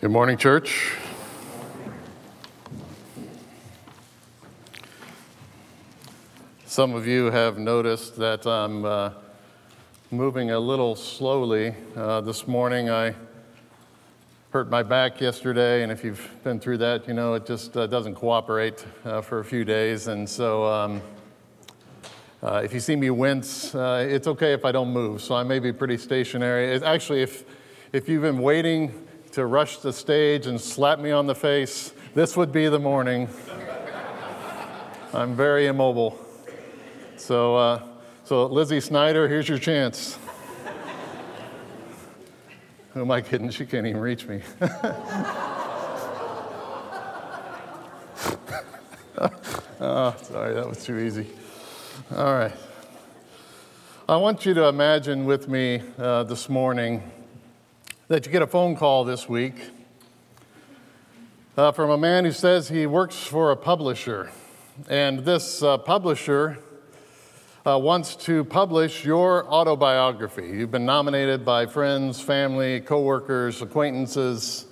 [0.00, 0.96] Good morning, church.
[6.64, 9.10] Some of you have noticed that I'm uh,
[10.10, 11.74] moving a little slowly.
[11.94, 13.14] Uh, this morning I
[14.52, 17.86] hurt my back yesterday, and if you've been through that, you know it just uh,
[17.86, 20.06] doesn't cooperate uh, for a few days.
[20.06, 21.02] And so um,
[22.42, 25.20] uh, if you see me wince, uh, it's okay if I don't move.
[25.20, 26.82] So I may be pretty stationary.
[26.82, 27.44] Actually, if,
[27.92, 32.36] if you've been waiting to rush the stage and slap me on the face, this
[32.36, 33.28] would be the morning.
[35.12, 36.18] I'm very immobile.
[37.16, 37.82] So, uh,
[38.24, 40.18] so Lizzie Snyder, here's your chance.
[42.94, 43.50] Who am I kidding?
[43.50, 44.42] She can't even reach me.
[49.80, 51.28] oh, sorry, that was too easy.
[52.16, 52.52] All right.
[54.08, 57.12] I want you to imagine with me uh, this morning
[58.10, 59.54] that you get a phone call this week
[61.56, 64.32] uh, from a man who says he works for a publisher.
[64.88, 66.58] And this uh, publisher
[67.64, 70.48] uh, wants to publish your autobiography.
[70.48, 74.66] You've been nominated by friends, family, coworkers, acquaintances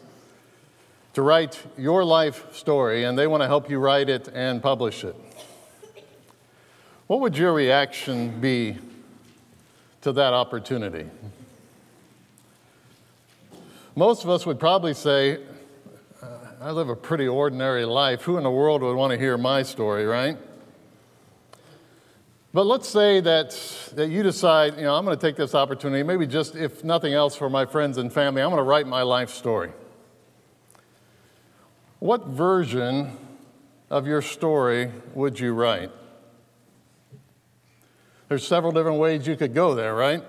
[1.14, 5.04] to write your life story, and they want to help you write it and publish
[5.04, 5.14] it.
[7.06, 8.78] What would your reaction be
[10.00, 11.06] to that opportunity?
[13.98, 15.40] Most of us would probably say,
[16.22, 16.26] uh,
[16.60, 18.22] I live a pretty ordinary life.
[18.22, 20.38] Who in the world would want to hear my story, right?
[22.54, 26.04] But let's say that, that you decide, you know, I'm going to take this opportunity,
[26.04, 29.02] maybe just, if nothing else, for my friends and family, I'm going to write my
[29.02, 29.72] life story.
[31.98, 33.18] What version
[33.90, 35.90] of your story would you write?
[38.28, 40.22] There's several different ways you could go there, right?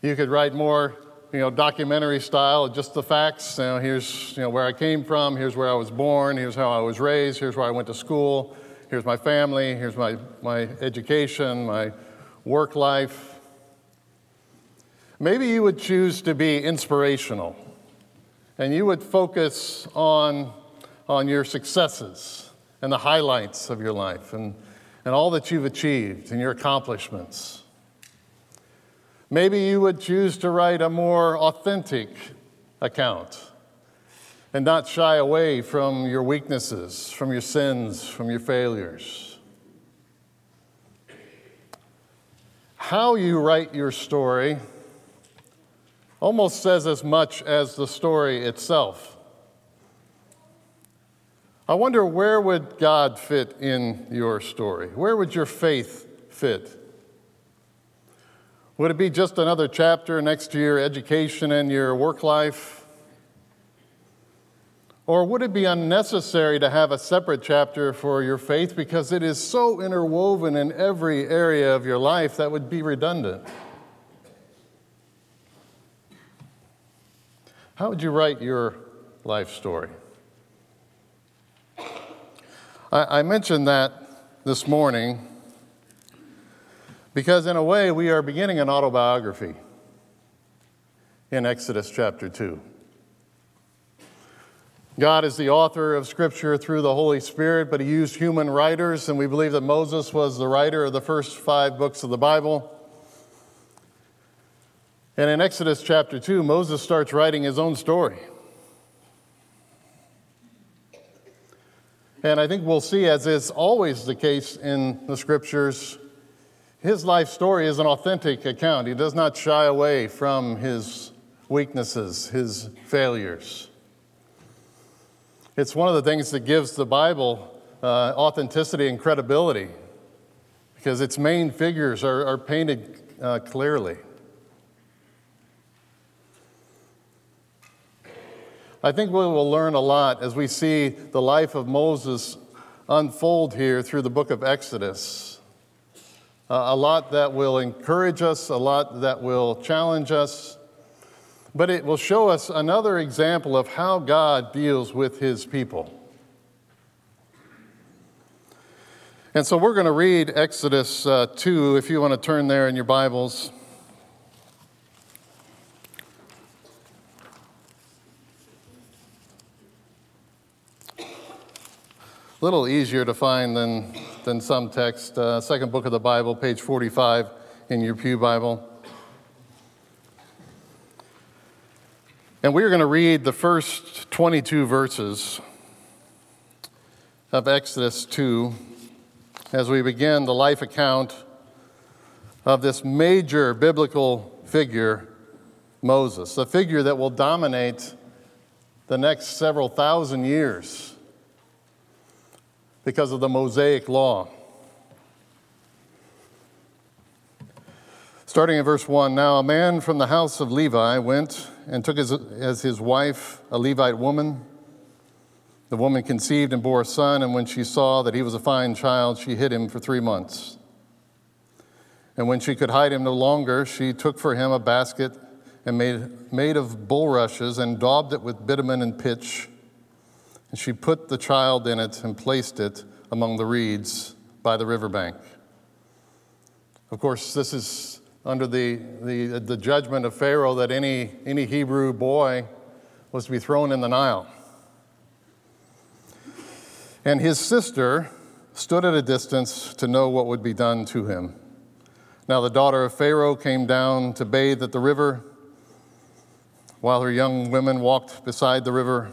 [0.00, 0.96] You could write more
[1.32, 3.58] you know, documentary style, just the facts.
[3.58, 6.54] You know, here's you know, where I came from, here's where I was born, here's
[6.54, 8.56] how I was raised, here's where I went to school,
[8.90, 11.92] here's my family, here's my, my education, my
[12.44, 13.40] work life.
[15.18, 17.56] Maybe you would choose to be inspirational
[18.58, 20.52] and you would focus on,
[21.08, 22.50] on your successes
[22.82, 24.54] and the highlights of your life and,
[25.04, 27.62] and all that you've achieved and your accomplishments.
[29.28, 32.10] Maybe you would choose to write a more authentic
[32.80, 33.50] account
[34.54, 39.38] and not shy away from your weaknesses, from your sins, from your failures.
[42.76, 44.58] How you write your story
[46.20, 49.16] almost says as much as the story itself.
[51.68, 54.86] I wonder where would God fit in your story?
[54.88, 56.85] Where would your faith fit?
[58.78, 62.84] Would it be just another chapter next to your education and your work life?
[65.06, 69.22] Or would it be unnecessary to have a separate chapter for your faith because it
[69.22, 73.46] is so interwoven in every area of your life that would be redundant?
[77.76, 78.74] How would you write your
[79.24, 79.88] life story?
[82.92, 83.92] I, I mentioned that
[84.44, 85.26] this morning
[87.16, 89.54] because, in a way, we are beginning an autobiography
[91.30, 92.60] in Exodus chapter 2.
[95.00, 99.08] God is the author of Scripture through the Holy Spirit, but He used human writers,
[99.08, 102.18] and we believe that Moses was the writer of the first five books of the
[102.18, 102.70] Bible.
[105.16, 108.18] And in Exodus chapter 2, Moses starts writing his own story.
[112.22, 115.96] And I think we'll see, as is always the case in the Scriptures,
[116.86, 118.86] his life story is an authentic account.
[118.86, 121.10] He does not shy away from his
[121.48, 123.68] weaknesses, his failures.
[125.56, 129.68] It's one of the things that gives the Bible uh, authenticity and credibility
[130.76, 133.96] because its main figures are, are painted uh, clearly.
[138.84, 142.36] I think we will learn a lot as we see the life of Moses
[142.88, 145.35] unfold here through the book of Exodus.
[146.48, 150.56] Uh, a lot that will encourage us, a lot that will challenge us,
[151.56, 155.92] but it will show us another example of how God deals with his people.
[159.34, 162.68] And so we're going to read Exodus uh, 2, if you want to turn there
[162.68, 163.50] in your Bibles.
[170.98, 171.04] A
[172.40, 173.92] little easier to find than
[174.26, 175.16] than some text.
[175.16, 177.28] Uh, second book of the Bible, page 45
[177.68, 178.68] in your Pew Bible.
[182.42, 185.40] And we're going to read the first 22 verses
[187.30, 188.52] of Exodus 2
[189.52, 191.14] as we begin the life account
[192.44, 195.06] of this major biblical figure,
[195.82, 197.94] Moses, a figure that will dominate
[198.88, 200.95] the next several thousand years
[202.86, 204.28] because of the Mosaic law.
[208.26, 211.98] Starting in verse 1 Now a man from the house of Levi went and took
[211.98, 214.40] his, as his wife a Levite woman.
[215.68, 218.38] The woman conceived and bore a son, and when she saw that he was a
[218.38, 220.56] fine child, she hid him for three months.
[222.16, 225.12] And when she could hide him no longer, she took for him a basket
[225.64, 229.48] and made, made of bulrushes and daubed it with bitumen and pitch.
[230.56, 232.82] And she put the child in it and placed it
[233.12, 235.14] among the reeds by the riverbank.
[236.90, 241.92] Of course, this is under the, the, the judgment of Pharaoh that any, any Hebrew
[241.92, 242.46] boy
[243.12, 244.26] was to be thrown in the Nile.
[247.04, 248.08] And his sister
[248.54, 251.34] stood at a distance to know what would be done to him.
[252.30, 255.22] Now the daughter of Pharaoh came down to bathe at the river.
[256.80, 259.12] While her young women walked beside the river,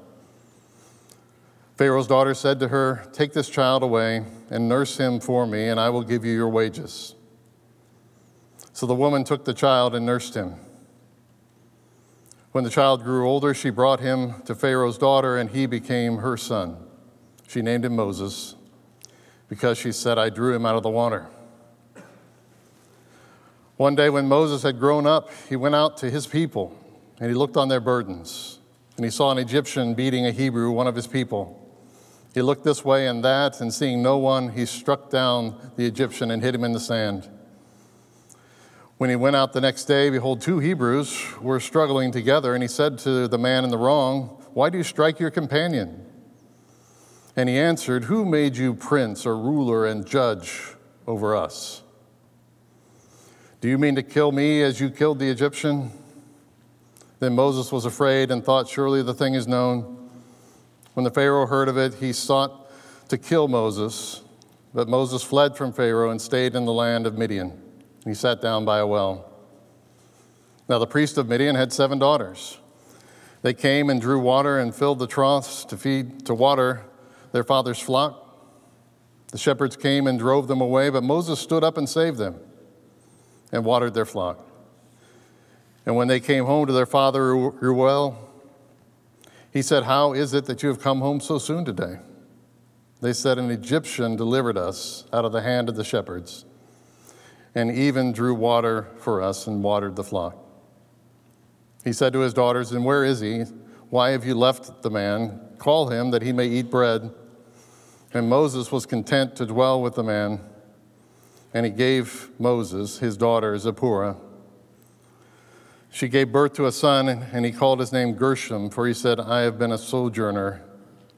[1.81, 5.79] Pharaoh's daughter said to her, Take this child away and nurse him for me, and
[5.79, 7.15] I will give you your wages.
[8.71, 10.57] So the woman took the child and nursed him.
[12.51, 16.37] When the child grew older, she brought him to Pharaoh's daughter, and he became her
[16.37, 16.77] son.
[17.47, 18.53] She named him Moses
[19.49, 21.29] because she said, I drew him out of the water.
[23.77, 26.77] One day, when Moses had grown up, he went out to his people
[27.19, 28.59] and he looked on their burdens.
[28.97, 31.57] And he saw an Egyptian beating a Hebrew, one of his people.
[32.33, 36.31] He looked this way and that, and seeing no one, he struck down the Egyptian
[36.31, 37.29] and hid him in the sand.
[38.97, 42.67] When he went out the next day, behold, two Hebrews were struggling together, and he
[42.69, 46.05] said to the man in the wrong, Why do you strike your companion?
[47.35, 50.75] And he answered, Who made you prince or ruler and judge
[51.07, 51.81] over us?
[53.59, 55.91] Do you mean to kill me as you killed the Egyptian?
[57.19, 60.00] Then Moses was afraid and thought, Surely the thing is known.
[60.93, 62.69] When the Pharaoh heard of it, he sought
[63.09, 64.21] to kill Moses,
[64.73, 67.61] but Moses fled from Pharaoh and stayed in the land of Midian.
[68.03, 69.29] He sat down by a well.
[70.67, 72.57] Now, the priest of Midian had seven daughters.
[73.41, 76.85] They came and drew water and filled the troughs to feed, to water
[77.31, 78.17] their father's flock.
[79.31, 82.39] The shepherds came and drove them away, but Moses stood up and saved them
[83.51, 84.45] and watered their flock.
[85.85, 88.30] And when they came home to their father Reuel,
[89.51, 91.99] he said, How is it that you have come home so soon today?
[93.01, 96.45] They said, An Egyptian delivered us out of the hand of the shepherds
[97.53, 100.37] and even drew water for us and watered the flock.
[101.83, 103.43] He said to his daughters, And where is he?
[103.89, 105.39] Why have you left the man?
[105.57, 107.11] Call him that he may eat bread.
[108.13, 110.41] And Moses was content to dwell with the man,
[111.53, 114.15] and he gave Moses his daughter Zipporah.
[115.93, 119.19] She gave birth to a son, and he called his name Gershom, for he said,
[119.19, 120.63] I have been a sojourner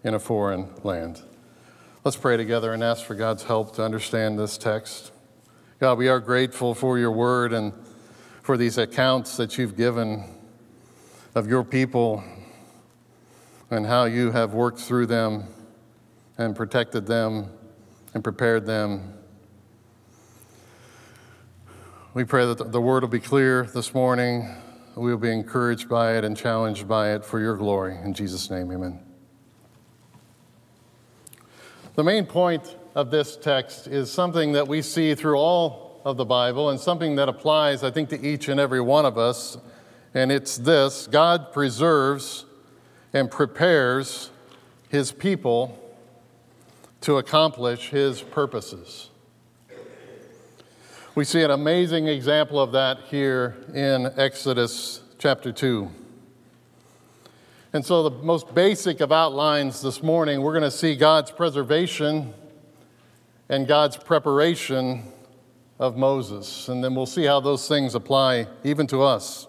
[0.04, 1.22] in a foreign land.
[2.04, 5.12] Let's pray together and ask for God's help to understand this text.
[5.80, 7.72] God, we are grateful for your word and
[8.42, 10.26] for these accounts that you've given
[11.36, 12.24] of your people
[13.70, 15.46] and how you have worked through them
[16.38, 17.50] and protected them
[18.16, 19.14] and prepared them.
[22.16, 24.48] We pray that the word will be clear this morning.
[24.94, 27.98] We will be encouraged by it and challenged by it for your glory.
[27.98, 29.00] In Jesus' name, amen.
[31.96, 36.26] The main point of this text is something that we see through all of the
[36.26, 39.58] Bible and something that applies, I think, to each and every one of us.
[40.14, 42.46] And it's this God preserves
[43.12, 44.30] and prepares
[44.88, 45.80] his people
[47.02, 49.10] to accomplish his purposes.
[51.16, 55.88] We see an amazing example of that here in Exodus chapter 2.
[57.72, 62.34] And so, the most basic of outlines this morning, we're going to see God's preservation
[63.48, 65.04] and God's preparation
[65.78, 66.68] of Moses.
[66.68, 69.46] And then we'll see how those things apply even to us.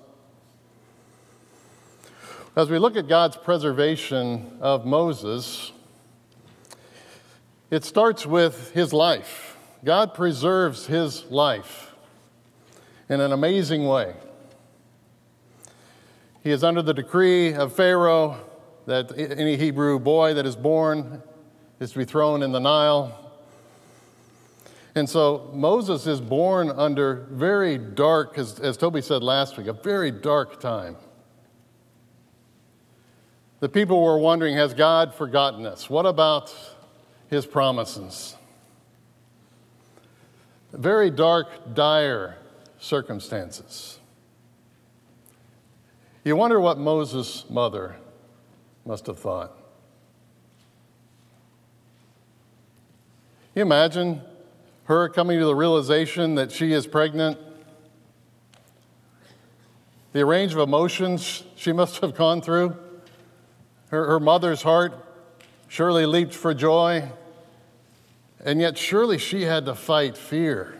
[2.57, 5.73] As we look at God's preservation of Moses,
[7.71, 9.54] it starts with his life.
[9.85, 11.93] God preserves his life
[13.11, 14.15] in an amazing way.
[16.43, 18.39] He is under the decree of Pharaoh
[18.87, 21.23] that any Hebrew boy that is born
[21.81, 23.21] is to be thrown in the Nile.
[24.95, 29.73] And so Moses is born under very dark, as, as Toby said last week, a
[29.73, 30.97] very dark time.
[33.61, 35.91] The people were wondering has God forgotten us?
[35.91, 36.55] What about
[37.29, 38.37] his promises?
[40.75, 42.37] Very dark, dire
[42.79, 43.99] circumstances.
[46.25, 47.97] You wonder what Moses' mother
[48.85, 49.53] must have thought.
[53.55, 54.21] you imagine
[54.85, 57.39] her coming to the realization that she is pregnant?
[60.13, 62.77] The range of emotions she must have gone through.
[63.91, 64.93] Her, her mother's heart
[65.69, 67.09] surely leaped for joy,
[68.45, 70.79] and yet surely she had to fight fear.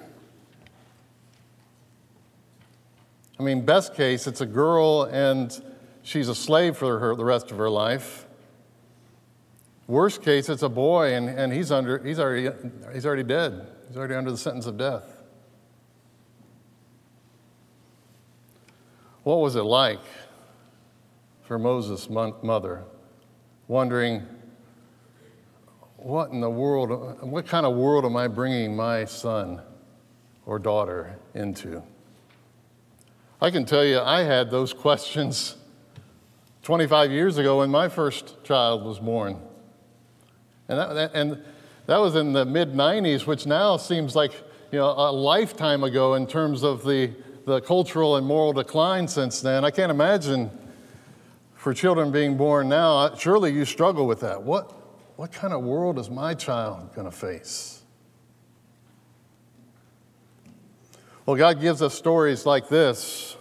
[3.41, 5.61] I mean, best case, it's a girl and
[6.03, 8.27] she's a slave for her the rest of her life.
[9.87, 12.49] Worst case, it's a boy and, and he's, under, he's, already,
[12.93, 13.67] he's already dead.
[13.89, 15.23] He's already under the sentence of death.
[19.25, 20.01] What was it like
[21.43, 22.85] for Moses' mother,
[23.69, 24.27] wondering,
[26.05, 29.63] what in the world, what kind of world am I bringing my son
[30.45, 31.83] or daughter into?
[33.41, 35.57] I can tell you, I had those questions
[36.63, 39.41] 25 years ago when my first child was born.
[40.69, 41.43] And that, and
[41.87, 44.35] that was in the mid 90s, which now seems like
[44.73, 47.13] you know, a lifetime ago in terms of the,
[47.47, 49.65] the cultural and moral decline since then.
[49.65, 50.51] I can't imagine
[51.55, 54.43] for children being born now, surely you struggle with that.
[54.43, 54.84] What,
[55.17, 57.83] what kind of world is my child going to face?
[61.27, 63.37] Well, God gives us stories like this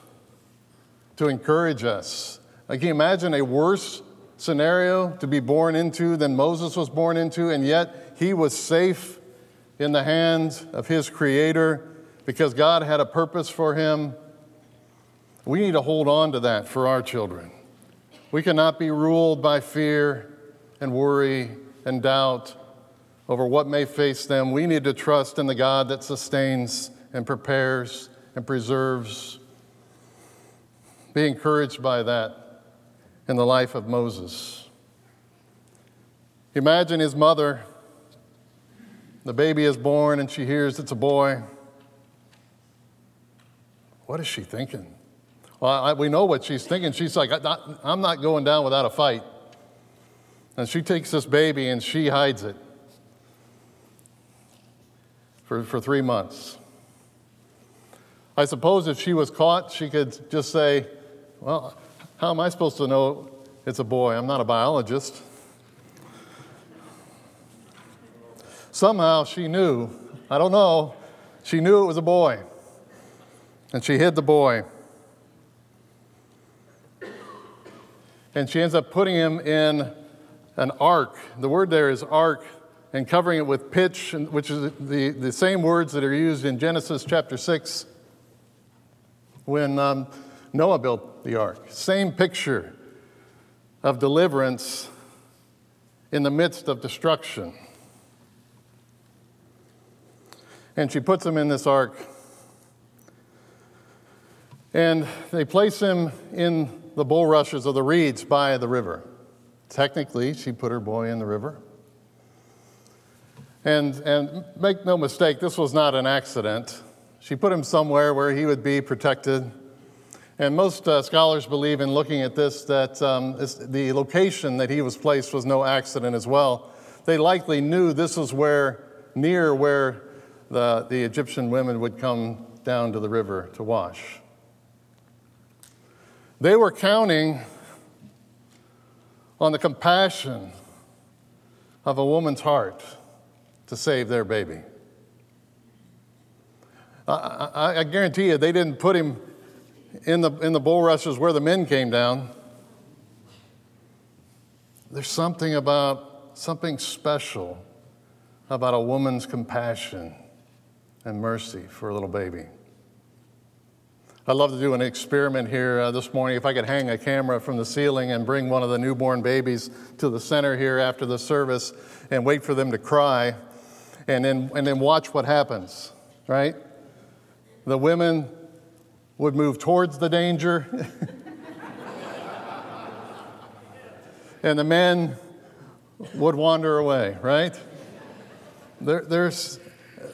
[1.18, 2.40] to encourage us.
[2.70, 4.02] Can you imagine a worse
[4.38, 9.20] scenario to be born into than Moses was born into, and yet he was safe
[9.80, 11.88] in the hands of his Creator
[12.26, 14.14] because God had a purpose for him?
[15.46, 17.52] We need to hold on to that for our children.
[18.32, 20.34] We cannot be ruled by fear
[20.80, 22.56] and worry and doubt
[23.28, 24.52] over what may face them.
[24.52, 29.40] We need to trust in the God that sustains and prepares and preserves.
[31.14, 32.62] Be encouraged by that
[33.28, 34.70] in the life of Moses.
[36.56, 37.62] Imagine his mother.
[39.24, 41.44] The baby is born and she hears it's a boy.
[44.06, 44.94] What is she thinking?
[45.60, 46.92] Well, I, we know what she's thinking.
[46.92, 47.32] She's like,
[47.84, 49.24] I'm not going down without a fight.
[50.56, 52.56] And she takes this baby and she hides it
[55.46, 56.58] for, for three months.
[58.38, 60.88] I suppose if she was caught, she could just say,
[61.40, 61.78] Well,
[62.18, 63.30] how am I supposed to know
[63.66, 64.16] it's a boy?
[64.16, 65.22] I'm not a biologist.
[68.72, 69.90] Somehow she knew,
[70.32, 70.96] I don't know,
[71.44, 72.40] she knew it was a boy.
[73.72, 74.64] And she hid the boy.
[78.36, 79.92] And she ends up putting him in
[80.58, 81.18] an ark.
[81.40, 82.46] The word there is ark,
[82.94, 86.60] and covering it with pitch, which is the, the same words that are used in
[86.60, 87.86] Genesis chapter 6
[89.46, 90.08] when um,
[90.54, 91.66] Noah built the ark.
[91.70, 92.76] Same picture
[93.82, 94.90] of deliverance
[96.12, 97.54] in the midst of destruction.
[100.78, 101.98] And she puts him in this ark.
[104.74, 109.04] And they place him in the bulrushes of the reeds by the river.
[109.74, 111.58] Technically, she put her boy in the river.
[113.66, 116.80] And, and make no mistake, this was not an accident.
[117.20, 119.52] She put him somewhere where he would be protected.
[120.38, 124.70] And most uh, scholars believe in looking at this that um, this, the location that
[124.70, 126.72] he was placed was no accident as well.
[127.06, 128.84] They likely knew this was where,
[129.16, 130.04] near where
[130.52, 134.20] the, the Egyptian women would come down to the river to wash.
[136.40, 137.40] They were counting
[139.44, 140.54] on the compassion
[141.84, 142.82] of a woman's heart
[143.68, 144.60] to save their baby.
[147.06, 149.20] I, I, I guarantee you, they didn't put him
[150.06, 152.30] in the, in the bulrushes where the men came down.
[154.90, 157.62] There's something about, something special
[158.50, 160.16] about a woman's compassion
[161.04, 162.46] and mercy for a little baby.
[164.26, 166.38] I'd love to do an experiment here uh, this morning.
[166.38, 169.22] If I could hang a camera from the ceiling and bring one of the newborn
[169.22, 171.74] babies to the center here after the service
[172.10, 173.36] and wait for them to cry
[174.08, 175.92] and then, and then watch what happens,
[176.28, 176.56] right?
[177.66, 178.30] The women
[179.18, 180.68] would move towards the danger,
[184.42, 185.18] and the men
[186.16, 187.60] would wander away, right?
[188.80, 189.60] There, there's,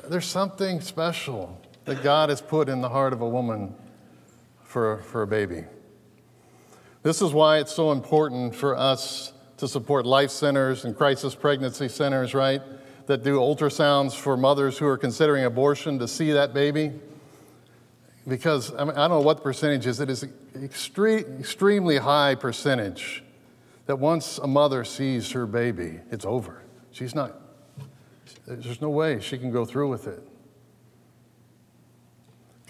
[0.06, 3.75] there's something special that God has put in the heart of a woman
[4.69, 5.63] for, for a baby.
[7.01, 11.89] This is why it's so important for us to support life centers and crisis pregnancy
[11.89, 12.61] centers, right?
[13.07, 16.91] That do ultrasounds for mothers who are considering abortion to see that baby.
[18.27, 20.23] Because I, mean, I don't know what the percentage is, it is
[20.61, 23.23] extreme, extremely high percentage
[23.88, 26.61] that once a mother sees her baby, it's over.
[26.91, 27.41] She's not,
[28.45, 30.21] there's no way she can go through with it.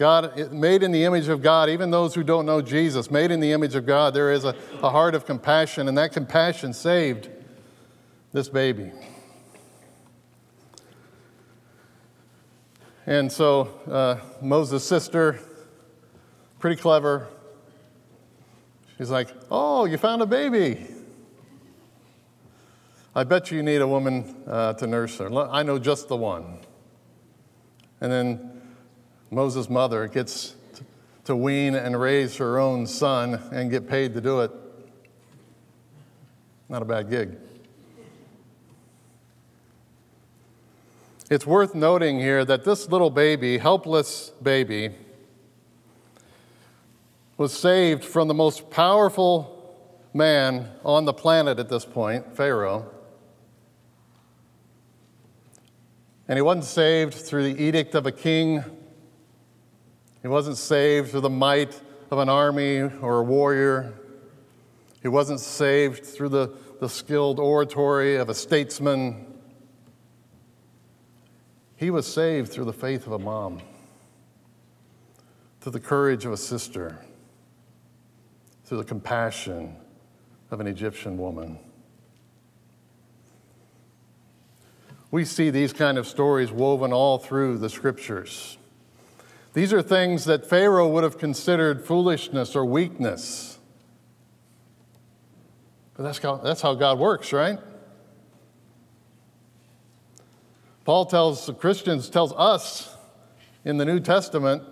[0.00, 3.38] God, made in the image of God, even those who don't know Jesus, made in
[3.38, 7.28] the image of God, there is a, a heart of compassion, and that compassion saved
[8.32, 8.92] this baby.
[13.06, 15.38] And so uh, Moses' sister,
[16.60, 17.28] pretty clever,
[18.96, 20.86] she's like, Oh, you found a baby.
[23.14, 25.30] I bet you need a woman uh, to nurse her.
[25.50, 26.60] I know just the one.
[28.00, 28.59] And then
[29.30, 30.56] Moses' mother gets
[31.24, 34.50] to wean and raise her own son and get paid to do it.
[36.68, 37.36] Not a bad gig.
[41.30, 44.90] It's worth noting here that this little baby, helpless baby,
[47.36, 49.56] was saved from the most powerful
[50.12, 52.90] man on the planet at this point, Pharaoh.
[56.26, 58.64] And he wasn't saved through the edict of a king
[60.22, 63.94] he wasn't saved through the might of an army or a warrior.
[65.02, 69.26] He wasn't saved through the, the skilled oratory of a statesman.
[71.76, 73.62] He was saved through the faith of a mom,
[75.60, 76.98] through the courage of a sister,
[78.64, 79.76] through the compassion
[80.50, 81.58] of an Egyptian woman.
[85.10, 88.58] We see these kind of stories woven all through the scriptures.
[89.52, 93.58] These are things that Pharaoh would have considered foolishness or weakness.
[95.94, 97.58] But that's how, that's how God works, right?
[100.84, 102.96] Paul tells the Christians, tells us
[103.64, 104.62] in the New Testament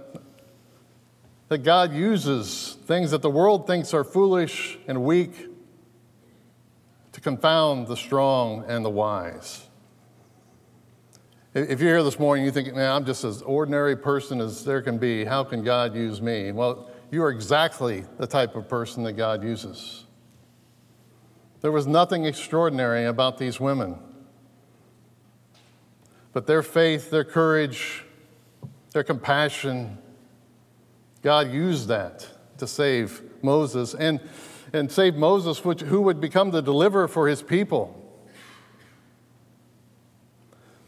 [1.49, 5.49] that God uses things that the world thinks are foolish and weak
[7.13, 9.68] to confound the strong and the wise.
[11.55, 14.83] If you're here this morning, you think, man, I'm just as ordinary person as there
[14.83, 15.25] can be.
[15.25, 16.53] How can God use me?
[16.53, 20.05] Well, you are exactly the type of person that God uses.
[21.63, 23.99] There was nothing extraordinary about these women.
[26.35, 28.05] But their faith, their courage,
[28.93, 29.97] their compassion,
[31.23, 34.21] God used that to save Moses and,
[34.75, 37.98] and save Moses, which, who would become the deliverer for his people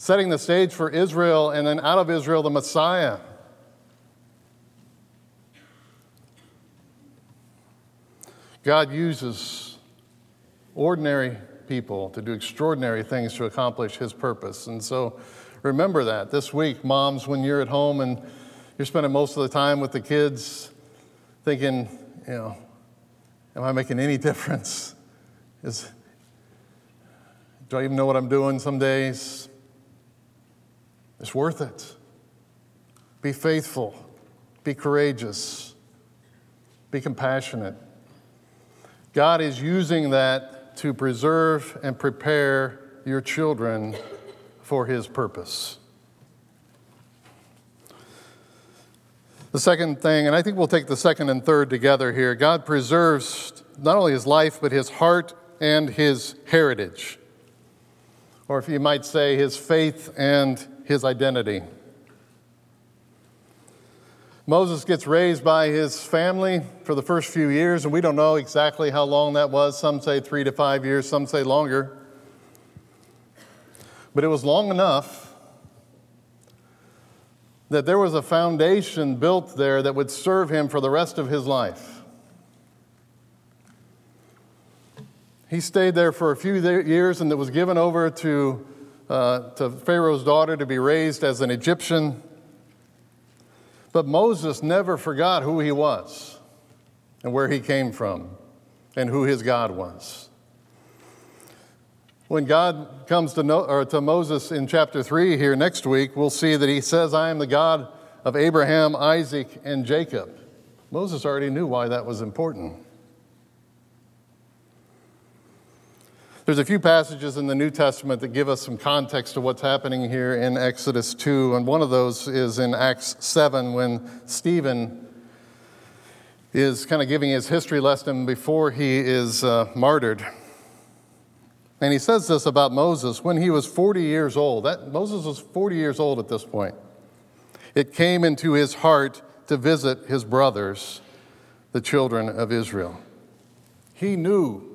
[0.00, 3.18] setting the stage for Israel, and then out of Israel, the Messiah.
[8.62, 9.76] God uses
[10.74, 11.36] ordinary
[11.68, 14.68] people to do extraordinary things to accomplish his purpose.
[14.68, 15.20] And so
[15.62, 18.22] remember that this week, moms, when you're at home and
[18.78, 20.70] you're spending most of the time with the kids,
[21.44, 21.86] thinking,
[22.26, 22.56] you know,
[23.54, 24.94] am I making any difference?
[25.62, 25.90] Is,
[27.68, 29.49] do I even know what I'm doing some days?
[31.20, 31.94] It's worth it.
[33.22, 33.94] Be faithful,
[34.64, 35.74] be courageous,
[36.90, 37.76] be compassionate.
[39.12, 43.94] God is using that to preserve and prepare your children
[44.62, 45.78] for His purpose.
[49.52, 52.64] The second thing, and I think we'll take the second and third together here God
[52.64, 57.18] preserves not only His life, but His heart and His heritage.
[58.48, 61.62] Or if you might say, His faith and his identity.
[64.44, 68.34] Moses gets raised by his family for the first few years, and we don't know
[68.34, 69.78] exactly how long that was.
[69.78, 71.96] Some say three to five years, some say longer.
[74.16, 75.32] But it was long enough
[77.68, 81.28] that there was a foundation built there that would serve him for the rest of
[81.28, 82.02] his life.
[85.48, 88.66] He stayed there for a few years and it was given over to
[89.10, 92.22] uh, to Pharaoh's daughter to be raised as an Egyptian.
[93.92, 96.38] But Moses never forgot who he was
[97.24, 98.30] and where he came from
[98.94, 100.28] and who his God was.
[102.28, 106.30] When God comes to, no, or to Moses in chapter 3 here next week, we'll
[106.30, 107.88] see that he says, I am the God
[108.24, 110.38] of Abraham, Isaac, and Jacob.
[110.92, 112.76] Moses already knew why that was important.
[116.50, 119.62] There's a few passages in the New Testament that give us some context to what's
[119.62, 125.06] happening here in Exodus 2, and one of those is in Acts 7 when Stephen
[126.52, 130.26] is kind of giving his history lesson before he is uh, martyred.
[131.80, 134.64] And he says this about Moses when he was 40 years old.
[134.64, 136.74] That, Moses was 40 years old at this point.
[137.76, 141.00] It came into his heart to visit his brothers,
[141.70, 143.00] the children of Israel.
[143.94, 144.69] He knew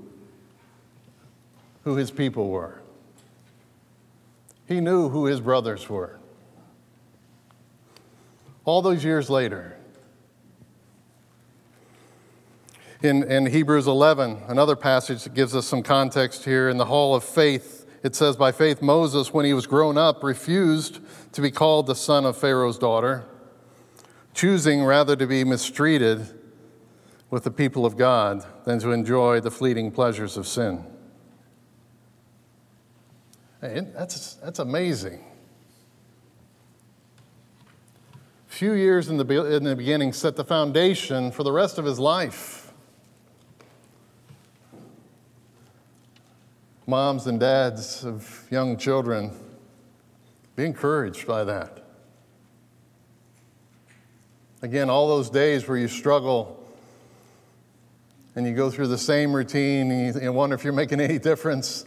[1.86, 2.82] who his people were,
[4.68, 6.20] he knew who his brothers were.
[8.66, 9.78] All those years later,
[13.02, 17.16] in, in Hebrews 11, another passage that gives us some context here, in the hall
[17.16, 21.00] of faith, it says, By faith, Moses, when he was grown up, refused
[21.32, 23.26] to be called the son of Pharaoh's daughter
[24.36, 26.28] choosing rather to be mistreated
[27.32, 30.86] with the people of God than to enjoy the fleeting pleasures of sin.
[33.74, 35.24] That's, that's amazing.
[38.50, 41.86] A few years in the, in the beginning set the foundation for the rest of
[41.86, 42.72] his life.
[46.88, 49.32] Moms and dads of young children,
[50.56, 51.84] be encouraged by that.
[54.62, 56.64] Again, all those days where you struggle
[58.36, 61.86] and you go through the same routine and you wonder if you're making any difference,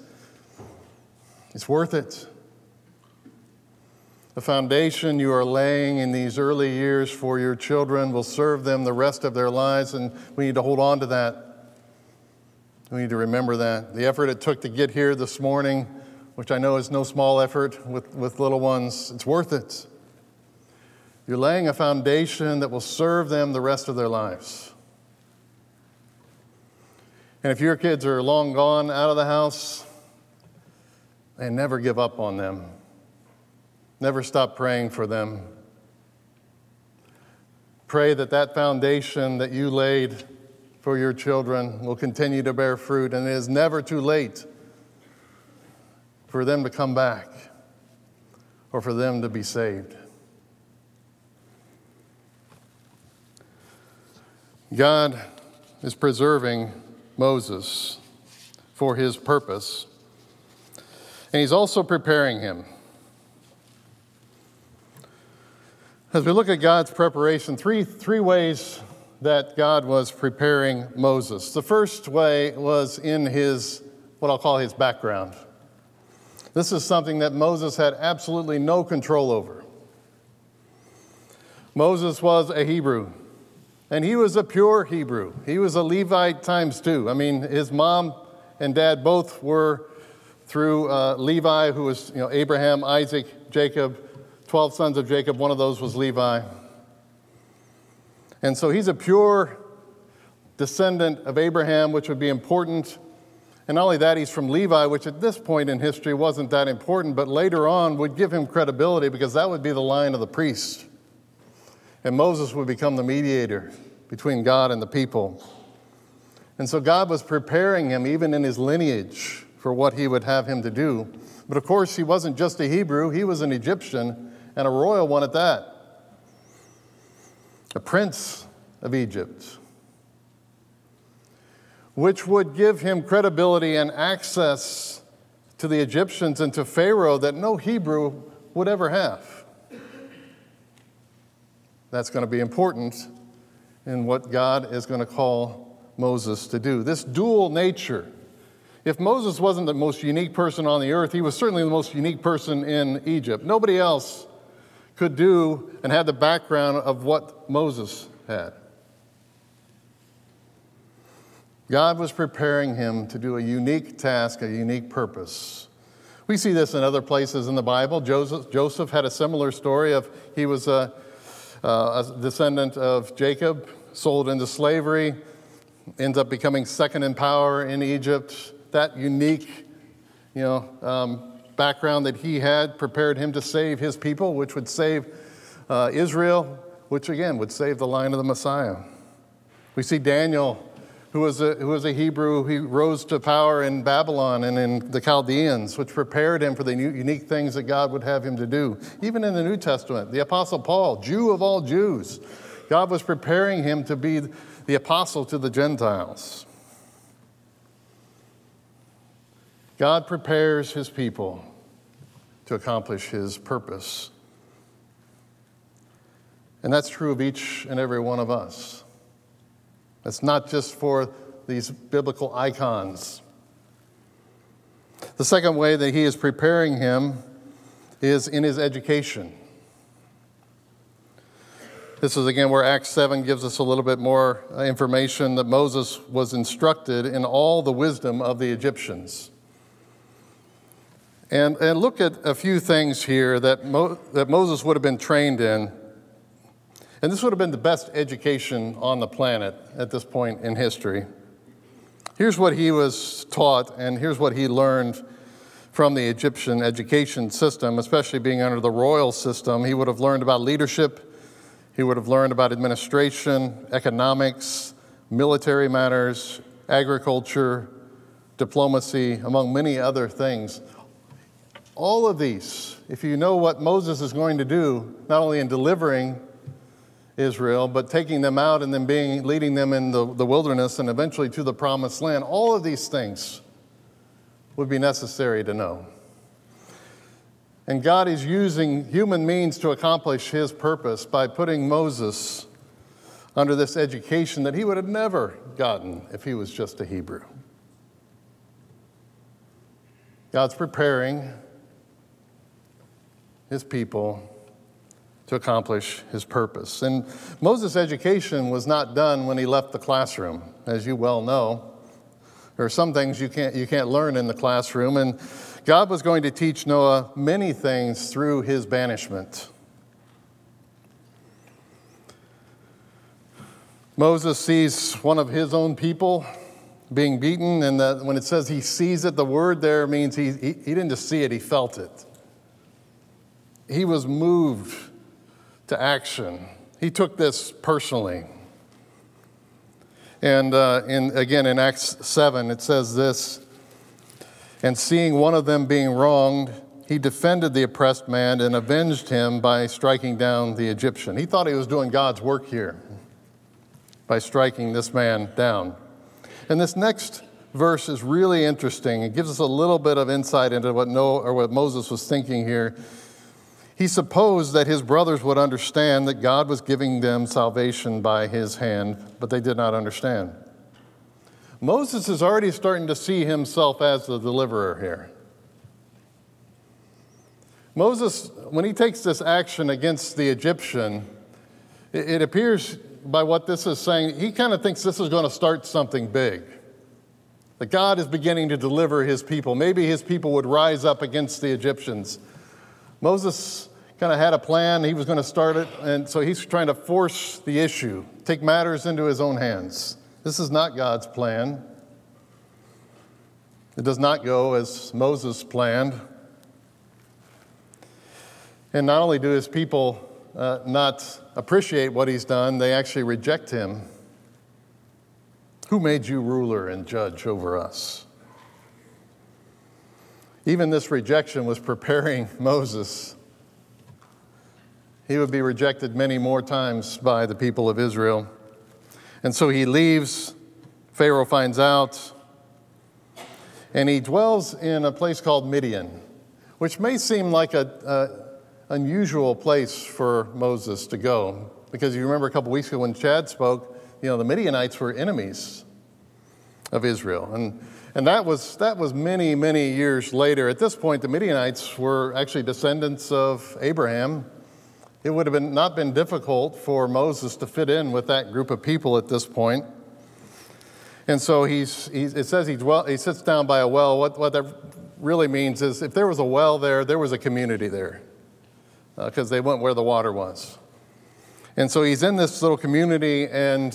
[1.59, 2.25] it's worth it.
[4.37, 8.85] The foundation you are laying in these early years for your children will serve them
[8.85, 11.75] the rest of their lives, and we need to hold on to that.
[12.93, 13.93] We need to remember that.
[13.93, 15.89] The effort it took to get here this morning,
[16.37, 19.85] which I know is no small effort with, with little ones, it's worth it.
[21.27, 24.75] You're laying a foundation that will serve them the rest of their lives.
[27.43, 29.85] And if your kids are long gone out of the house,
[31.39, 32.65] and never give up on them.
[34.01, 35.43] Never stop praying for them.
[37.87, 40.25] Pray that that foundation that you laid
[40.81, 44.45] for your children will continue to bear fruit, and it is never too late
[46.27, 47.29] for them to come back
[48.73, 49.97] or for them to be saved.
[54.75, 55.19] God
[55.83, 56.73] is preserving
[57.17, 57.99] Moses
[58.75, 59.87] for his purpose,
[61.33, 62.65] and he's also preparing him.
[66.13, 68.81] As we look at God's preparation, three, three ways
[69.21, 71.53] that God was preparing Moses.
[71.53, 73.83] The first way was in his,
[74.21, 75.35] what I'll call his background.
[76.55, 79.65] This is something that Moses had absolutely no control over.
[81.75, 83.13] Moses was a Hebrew.
[83.91, 85.33] And he was a pure Hebrew.
[85.47, 87.09] He was a Levite times two.
[87.09, 88.15] I mean, his mom
[88.61, 89.91] and dad both were
[90.49, 93.99] through uh, Levi, who was you know, Abraham, Isaac, Jacob,
[94.49, 95.37] 12 sons of Jacob.
[95.37, 96.41] One of those was Levi.
[98.41, 99.59] And so he's a pure
[100.57, 102.99] descendant of Abraham, which would be important.
[103.69, 106.67] And not only that, he's from Levi, which at this point in history wasn't that
[106.67, 110.21] important, but later on would give him credibility because that would be the line of
[110.21, 110.87] the priest.
[112.05, 113.71] And Moses would become the mediator
[114.09, 115.45] between God and the people.
[116.57, 120.47] And so God was preparing him, even in his lineage, for what he would have
[120.47, 121.07] him to do.
[121.49, 125.07] But of course, he wasn't just a Hebrew, he was an Egyptian, and a royal
[125.09, 125.75] one at that.
[127.75, 128.47] A prince
[128.83, 129.59] of Egypt,
[131.95, 135.03] which would give him credibility and access
[135.59, 138.23] to the Egyptians and to Pharaoh that no Hebrew
[138.55, 139.45] would ever have.
[141.91, 143.09] That's going to be important
[143.87, 146.83] in what God is going to call Moses to do.
[146.83, 148.11] This dual nature.
[148.85, 151.95] If Moses wasn't the most unique person on the earth, he was certainly the most
[151.95, 153.45] unique person in Egypt.
[153.45, 154.27] Nobody else
[154.97, 158.53] could do and had the background of what Moses had.
[161.71, 165.69] God was preparing him to do a unique task, a unique purpose.
[166.27, 168.01] We see this in other places in the Bible.
[168.01, 170.95] Joseph, Joseph had a similar story of he was a
[171.63, 175.15] a descendant of Jacob, sold into slavery,
[175.99, 178.53] ends up becoming second in power in Egypt.
[178.71, 179.67] That unique,
[180.35, 184.69] you know, um, background that he had prepared him to save his people, which would
[184.69, 185.07] save
[185.69, 188.77] uh, Israel which again would save the line of the Messiah.
[189.77, 190.63] We see Daniel,
[191.13, 194.91] who was a, who was a Hebrew, he rose to power in Babylon and in
[194.91, 198.47] the Chaldeans, which prepared him for the unique things that God would have him to
[198.47, 198.79] do.
[199.03, 202.21] Even in the New Testament, the Apostle Paul, Jew of all Jews,
[202.69, 204.21] God was preparing him to be
[204.67, 206.45] the apostle to the Gentiles.
[209.79, 211.45] God prepares his people
[212.47, 214.11] to accomplish his purpose.
[216.65, 218.83] And that's true of each and every one of us.
[220.05, 221.11] It's not just for
[221.47, 223.23] these biblical icons.
[225.17, 227.23] The second way that he is preparing him
[228.01, 229.33] is in his education.
[232.01, 235.45] This is again where Acts 7 gives us a little bit more uh, information that
[235.45, 239.31] Moses was instructed in all the wisdom of the Egyptians.
[241.31, 244.97] And, and look at a few things here that, Mo, that Moses would have been
[244.97, 245.71] trained in.
[247.03, 250.57] And this would have been the best education on the planet at this point in
[250.57, 251.05] history.
[252.17, 255.05] Here's what he was taught, and here's what he learned
[255.71, 259.65] from the Egyptian education system, especially being under the royal system.
[259.65, 261.15] He would have learned about leadership,
[261.77, 264.75] he would have learned about administration, economics,
[265.11, 267.69] military matters, agriculture,
[268.39, 270.61] diplomacy, among many other things.
[271.79, 275.47] All of these, if you know what Moses is going to do, not only in
[275.47, 276.21] delivering
[277.17, 280.89] Israel, but taking them out and then being, leading them in the, the wilderness and
[280.89, 283.43] eventually to the promised land, all of these things
[284.57, 285.87] would be necessary to know.
[287.69, 292.49] And God is using human means to accomplish his purpose by putting Moses
[293.37, 297.23] under this education that he would have never gotten if he was just a Hebrew.
[300.33, 301.35] God's preparing
[303.51, 304.23] his people
[305.27, 306.83] to accomplish his purpose.
[306.83, 307.05] And
[307.41, 311.71] Moses' education was not done when he left the classroom, as you well know.
[312.57, 315.21] There are some things you can't, you can't learn in the classroom, and
[315.65, 319.49] God was going to teach Noah many things through his banishment.
[323.97, 326.25] Moses sees one of his own people
[326.93, 330.53] being beaten, and when it says he sees it, the word there means he, he,
[330.53, 332.07] he didn't just see it, he felt it.
[333.71, 334.75] He was moved
[335.67, 336.47] to action.
[336.81, 338.25] He took this personally.
[340.23, 343.41] And uh, in, again, in Acts 7, it says this
[344.63, 346.53] and seeing one of them being wronged,
[346.89, 351.17] he defended the oppressed man and avenged him by striking down the Egyptian.
[351.17, 352.81] He thought he was doing God's work here
[354.07, 355.77] by striking this man down.
[356.49, 357.23] And this next
[357.55, 359.03] verse is really interesting.
[359.03, 362.09] It gives us a little bit of insight into what Noah or what Moses was
[362.09, 362.75] thinking here.
[363.79, 368.57] He supposed that his brothers would understand that God was giving them salvation by his
[368.57, 370.33] hand, but they did not understand.
[371.61, 375.11] Moses is already starting to see himself as the deliverer here.
[377.77, 381.07] Moses, when he takes this action against the Egyptian,
[381.93, 385.31] it, appears by what this is saying, he kind of thinks this is going to
[385.31, 386.43] start something big.
[387.59, 389.55] That God is beginning to deliver his people.
[389.55, 392.19] Maybe his people would rise up against the Egyptians.
[393.01, 393.68] Moses
[393.99, 396.69] kind of had a plan, he was going to start it, and so he's trying
[396.69, 399.97] to force the issue, take matters into his own hands.
[400.23, 401.63] This is not God's plan.
[403.77, 406.01] It does not go as Moses planned.
[408.73, 413.51] And not only do his people uh, not appreciate what he's done, they actually reject
[413.51, 413.83] him.
[415.71, 418.07] Who made you ruler and judge over us?
[420.47, 423.17] Even this rejection was preparing Moses.
[425.09, 428.29] He would be rejected many more times by the people of Israel.
[429.23, 430.35] And so he leaves.
[430.93, 432.13] Pharaoh finds out.
[433.73, 436.03] And he dwells in a place called Midian,
[436.59, 437.71] which may seem like an
[438.69, 441.53] unusual place for Moses to go.
[441.73, 444.93] Because you remember a couple weeks ago when Chad spoke, you know, the Midianites were
[444.93, 445.65] enemies
[446.71, 447.35] of Israel.
[447.35, 450.51] And, and that, was, that was many, many years later.
[450.51, 454.27] At this point, the Midianites were actually descendants of Abraham
[455.09, 458.51] it would have been, not been difficult for Moses to fit in with that group
[458.51, 459.65] of people at this point.
[461.07, 463.99] And so he's, he's it says he, dwell, he sits down by a well.
[463.99, 464.45] What, what that
[464.99, 468.03] really means is if there was a well there, there was a community there
[468.97, 470.59] because uh, they went where the water was.
[471.57, 473.73] And so he's in this little community, and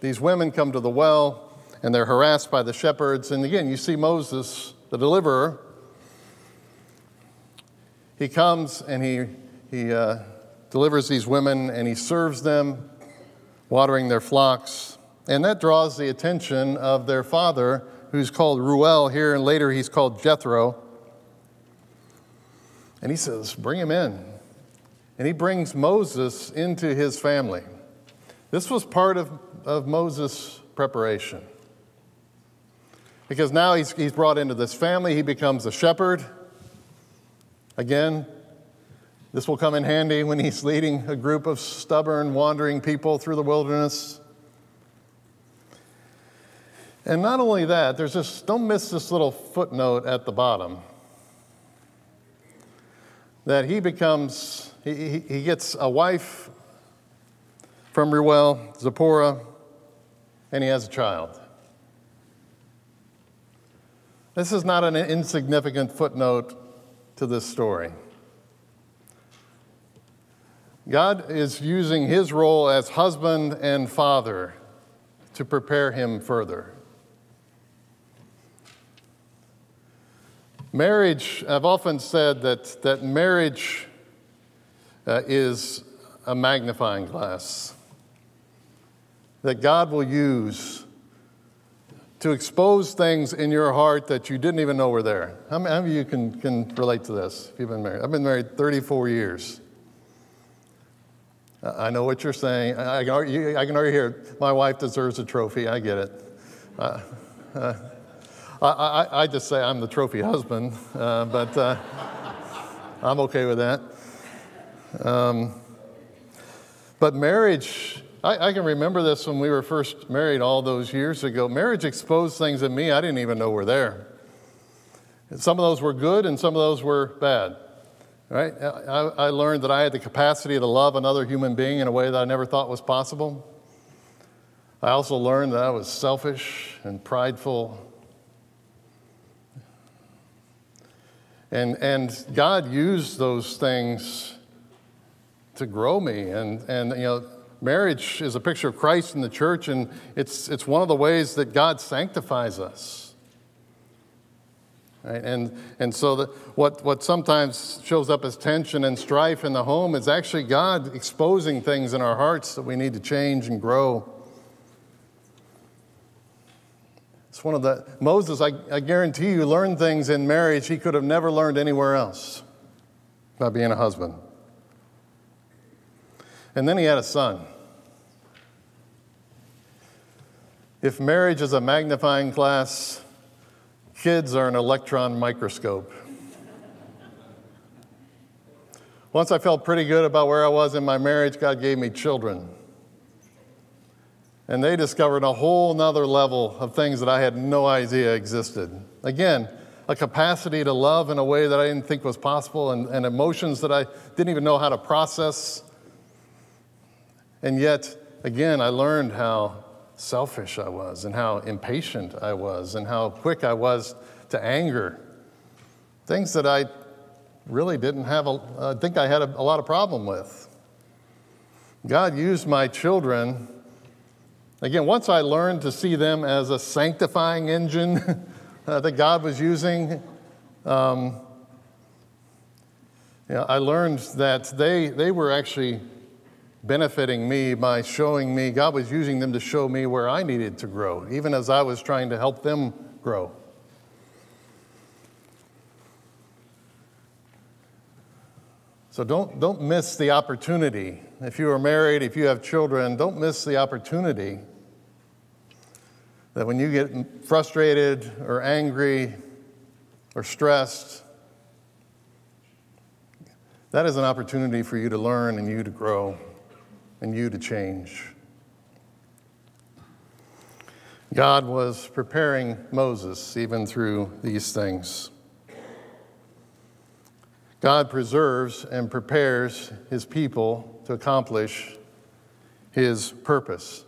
[0.00, 3.30] these women come to the well, and they're harassed by the shepherds.
[3.30, 5.60] And again, you see Moses, the deliverer.
[8.18, 9.26] He comes and he,
[9.70, 10.18] he uh,
[10.72, 12.90] delivers these women and he serves them,
[13.68, 14.96] watering their flocks.
[15.28, 19.90] And that draws the attention of their father, who's called Reuel here, and later he's
[19.90, 20.82] called Jethro.
[23.02, 24.24] And he says, Bring him in.
[25.18, 27.62] And he brings Moses into his family.
[28.50, 29.30] This was part of,
[29.66, 31.42] of Moses' preparation.
[33.28, 36.24] Because now he's, he's brought into this family, he becomes a shepherd.
[37.76, 38.26] Again,
[39.32, 43.36] this will come in handy when he's leading a group of stubborn, wandering people through
[43.36, 44.20] the wilderness.
[47.04, 50.78] And not only that, there's this, don't miss this little footnote at the bottom
[53.44, 56.50] that he becomes, he, he gets a wife
[57.92, 59.40] from Reuel, Zipporah,
[60.52, 61.40] and he has a child.
[64.34, 66.56] This is not an insignificant footnote
[67.16, 67.92] to this story.
[70.88, 74.54] God is using his role as husband and father
[75.34, 76.72] to prepare him further.
[80.72, 83.86] Marriage, I've often said that, that marriage
[85.06, 85.84] uh, is
[86.26, 87.74] a magnifying glass
[89.42, 90.84] that God will use
[92.20, 95.36] to expose things in your heart that you didn't even know were there.
[95.50, 98.02] How many of you can, can relate to this if you've been married?
[98.02, 99.60] I've been married 34 years.
[101.62, 102.76] I know what you're saying.
[102.76, 105.68] I can already, I can already hear my wife deserves a trophy.
[105.68, 106.38] I get it.
[106.76, 107.00] Uh,
[107.54, 107.74] uh,
[108.60, 111.76] I, I, I, just say I'm the trophy husband, uh, but uh,
[113.00, 113.80] I'm okay with that.
[115.06, 115.60] Um,
[116.98, 121.22] but marriage, I, I, can remember this when we were first married all those years
[121.22, 121.48] ago.
[121.48, 124.08] Marriage exposed things in me I didn't even know were there.
[125.36, 127.56] Some of those were good and some of those were bad.
[128.32, 128.54] Right?
[128.60, 131.92] I, I learned that I had the capacity to love another human being in a
[131.92, 133.46] way that I never thought was possible.
[134.82, 137.92] I also learned that I was selfish and prideful
[141.52, 144.34] And, and God used those things
[145.56, 146.30] to grow me.
[146.30, 147.26] And, and, you know,
[147.60, 150.96] marriage is a picture of Christ in the church, and it's, it's one of the
[150.96, 153.01] ways that God sanctifies us.
[155.04, 155.22] Right?
[155.22, 159.64] And, and so that what, what sometimes shows up as tension and strife in the
[159.64, 163.60] home is actually God exposing things in our hearts that we need to change and
[163.60, 164.08] grow.
[167.30, 170.94] It's one of the, Moses, I, I guarantee you, learned things in marriage he could
[170.94, 172.42] have never learned anywhere else
[173.38, 174.14] by being a husband.
[176.54, 177.40] And then he had a son.
[180.82, 183.02] If marriage is a magnifying glass,
[184.02, 185.92] kids are an electron microscope.
[189.12, 191.88] Once I felt pretty good about where I was in my marriage, God gave me
[191.88, 192.48] children.
[194.48, 198.72] And they discovered a whole nother level of things that I had no idea existed.
[199.04, 199.48] Again,
[199.86, 203.06] a capacity to love in a way that I didn't think was possible, and, and
[203.06, 203.86] emotions that I
[204.16, 205.62] didn't even know how to process.
[207.40, 209.64] And yet, again, I learned how
[210.02, 213.94] selfish I was, and how impatient I was, and how quick I was
[214.30, 215.00] to anger.
[216.06, 216.66] Things that I
[217.46, 220.48] really didn't have, a, I think I had a, a lot of problem with.
[221.86, 223.48] God used my children
[224.62, 227.98] Again, once I learned to see them as a sanctifying engine
[228.68, 230.00] uh, that God was using,
[230.64, 231.20] um,
[233.28, 235.80] you know, I learned that they, they were actually
[236.64, 240.58] benefiting me by showing me, God was using them to show me where I needed
[240.58, 242.72] to grow, even as I was trying to help them
[243.02, 243.32] grow.
[248.90, 251.02] So don't, don't miss the opportunity.
[251.20, 254.38] If you are married, if you have children, don't miss the opportunity
[256.34, 259.14] that when you get frustrated or angry
[260.14, 261.02] or stressed,
[263.70, 266.18] that is an opportunity for you to learn and you to grow
[267.02, 268.14] and you to change.
[271.12, 275.10] God was preparing Moses even through these things.
[277.60, 281.76] God preserves and prepares his people to accomplish
[282.70, 283.84] his purpose.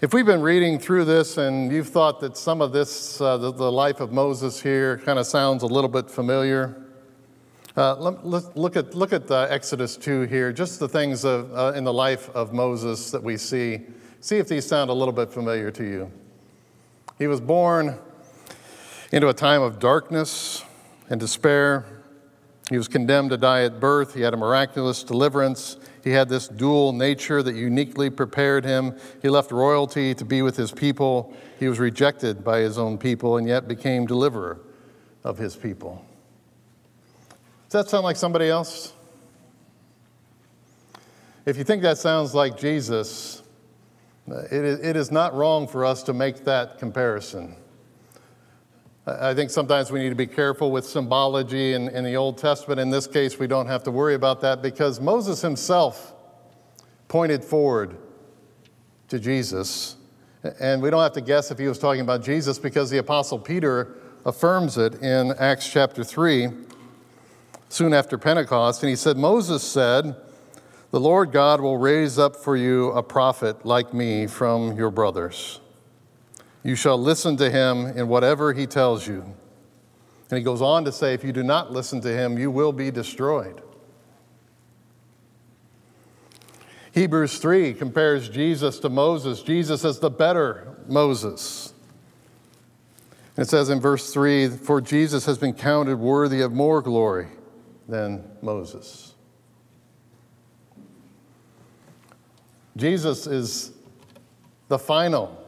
[0.00, 3.52] If we've been reading through this and you've thought that some of this, uh, the,
[3.52, 6.76] the, life of Moses here, kind of sounds a little bit familiar,
[7.76, 11.72] uh, let, look at, look at uh, Exodus 2 here, just the things of, uh,
[11.76, 13.82] in the life of Moses that we see.
[14.20, 16.10] See if these sound a little bit familiar to you.
[17.18, 17.98] He was born
[19.12, 20.64] into a time of darkness
[21.10, 21.84] and despair.
[22.70, 24.14] He was condemned to die at birth.
[24.14, 25.76] He had a miraculous deliverance.
[26.02, 28.96] He had this dual nature that uniquely prepared him.
[29.20, 31.34] He left royalty to be with his people.
[31.58, 34.60] He was rejected by his own people and yet became deliverer
[35.24, 36.05] of his people.
[37.68, 38.92] Does that sound like somebody else?
[41.46, 43.42] If you think that sounds like Jesus,
[44.28, 47.56] it is not wrong for us to make that comparison.
[49.06, 52.80] I think sometimes we need to be careful with symbology in, in, the Old Testament.
[52.80, 56.12] In this case, we don't have to worry about that because Moses himself
[57.06, 57.96] pointed forward
[59.08, 59.94] to Jesus.
[60.60, 63.38] And we don't have to guess if he was talking about Jesus because the Apostle
[63.38, 63.94] Peter
[64.24, 66.48] affirms it in Acts chapter 3,
[67.68, 68.82] soon after Pentecost.
[68.82, 70.16] And he said, Moses said,
[70.90, 75.60] The Lord God will raise up for you a prophet like me from your brothers.
[76.62, 79.22] You shall listen to him in whatever he tells you.
[80.30, 82.72] And he goes on to say, if you do not listen to him, you will
[82.72, 83.62] be destroyed.
[86.92, 89.42] Hebrews 3 compares Jesus to Moses.
[89.42, 91.74] Jesus is the better Moses.
[93.36, 97.28] It says in verse 3 For Jesus has been counted worthy of more glory
[97.88, 99.14] than Moses.
[102.76, 103.72] Jesus is
[104.68, 105.42] the final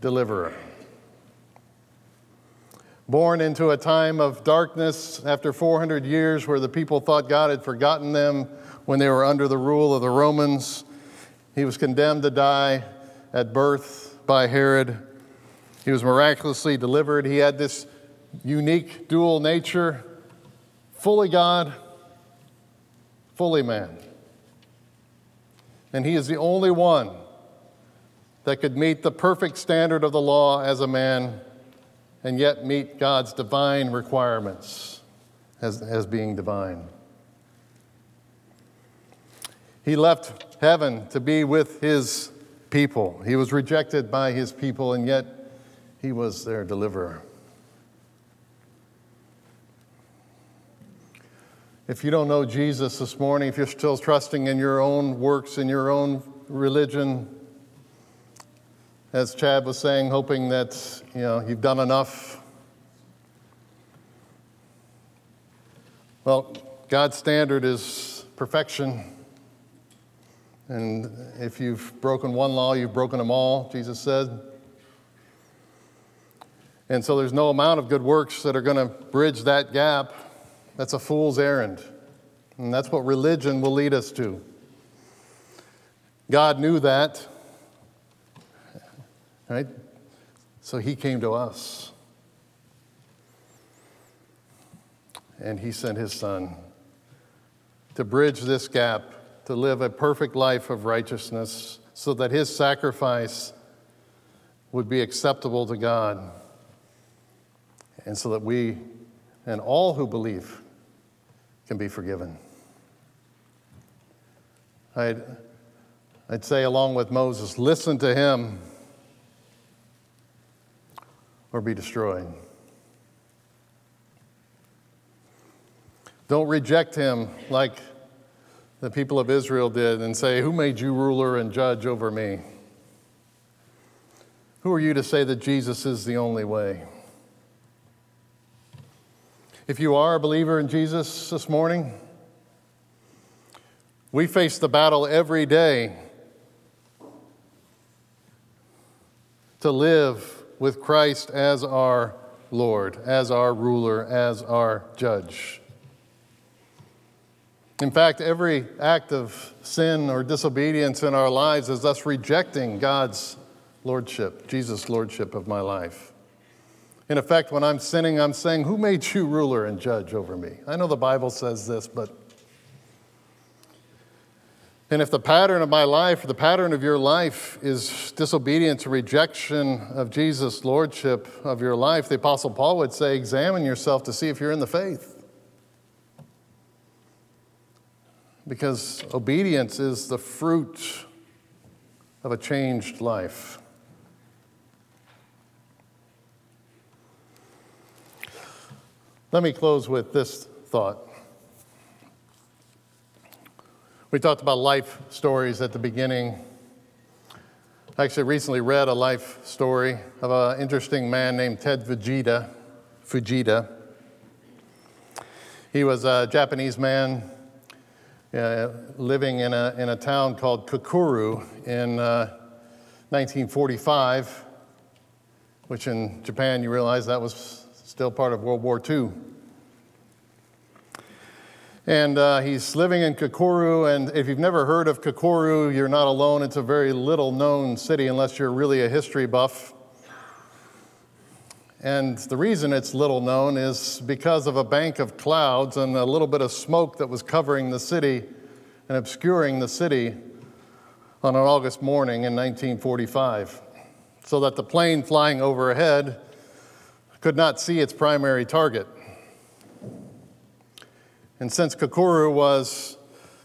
[0.00, 0.54] deliverer.
[3.08, 7.64] Born into a time of darkness after 400 years where the people thought God had
[7.64, 8.44] forgotten them
[8.84, 10.84] when they were under the rule of the Romans,
[11.54, 12.84] he was condemned to die
[13.32, 14.98] at birth by Herod.
[15.84, 17.26] He was miraculously delivered.
[17.26, 17.86] He had this
[18.44, 20.04] unique dual nature
[20.98, 21.72] fully God,
[23.34, 23.96] fully man.
[25.92, 27.10] And he is the only one
[28.44, 31.40] that could meet the perfect standard of the law as a man
[32.22, 35.00] and yet meet God's divine requirements
[35.62, 36.88] as, as being divine.
[39.84, 42.30] He left heaven to be with his
[42.70, 43.22] people.
[43.24, 45.24] He was rejected by his people, and yet
[46.02, 47.22] he was their deliverer.
[51.88, 55.56] If you don't know Jesus this morning, if you're still trusting in your own works,
[55.56, 57.26] in your own religion,
[59.14, 62.42] as Chad was saying, hoping that you know you've done enough.
[66.24, 66.54] Well,
[66.90, 69.02] God's standard is perfection.
[70.68, 71.10] And
[71.40, 74.38] if you've broken one law, you've broken them all, Jesus said.
[76.90, 80.12] And so there's no amount of good works that are going to bridge that gap.
[80.78, 81.82] That's a fool's errand.
[82.56, 84.40] And that's what religion will lead us to.
[86.30, 87.26] God knew that.
[89.48, 89.66] Right?
[90.60, 91.90] So he came to us.
[95.40, 96.54] And he sent his son
[97.96, 99.02] to bridge this gap,
[99.46, 103.52] to live a perfect life of righteousness, so that his sacrifice
[104.70, 106.30] would be acceptable to God,
[108.04, 108.78] and so that we
[109.44, 110.60] and all who believe
[111.68, 112.34] can be forgiven.
[114.96, 115.22] I'd,
[116.30, 118.58] I'd say, along with Moses, listen to him
[121.52, 122.26] or be destroyed.
[126.26, 127.78] Don't reject him like
[128.80, 132.40] the people of Israel did and say, Who made you ruler and judge over me?
[134.62, 136.84] Who are you to say that Jesus is the only way?
[139.68, 141.92] If you are a believer in Jesus this morning,
[144.12, 145.94] we face the battle every day
[149.60, 152.14] to live with Christ as our
[152.50, 155.60] Lord, as our ruler, as our judge.
[157.82, 163.36] In fact, every act of sin or disobedience in our lives is us rejecting God's
[163.84, 166.07] lordship, Jesus' lordship of my life.
[167.08, 170.58] In effect, when I'm sinning, I'm saying, Who made you ruler and judge over me?
[170.66, 172.14] I know the Bible says this, but
[174.90, 178.90] and if the pattern of my life, the pattern of your life is disobedience or
[178.90, 184.14] rejection of Jesus' lordship of your life, the Apostle Paul would say, examine yourself to
[184.14, 185.22] see if you're in the faith.
[188.46, 191.04] Because obedience is the fruit
[192.24, 193.58] of a changed life.
[199.30, 201.06] Let me close with this thought.
[204.10, 206.38] We talked about life stories at the beginning.
[207.98, 212.48] I actually recently read a life story of an interesting man named Ted Fujita.
[213.06, 213.70] Fujita.
[215.74, 217.22] He was a Japanese man
[218.32, 222.34] uh, living in a, in a town called Kokura in uh,
[223.10, 224.44] 1945,
[225.66, 229.08] which in Japan you realize that was still part of World War II.
[231.86, 236.06] And uh, he's living in Kokura, and if you've never heard of Kokura, you're not
[236.06, 236.42] alone.
[236.42, 239.72] It's a very little known city unless you're really a history buff.
[241.80, 246.04] And the reason it's little known is because of a bank of clouds and a
[246.04, 248.22] little bit of smoke that was covering the city
[248.90, 250.14] and obscuring the city
[251.22, 253.62] on an August morning in 1945,
[254.26, 256.20] so that the plane flying overhead
[257.20, 258.86] could not see its primary target.
[261.40, 262.96] And since Kokura was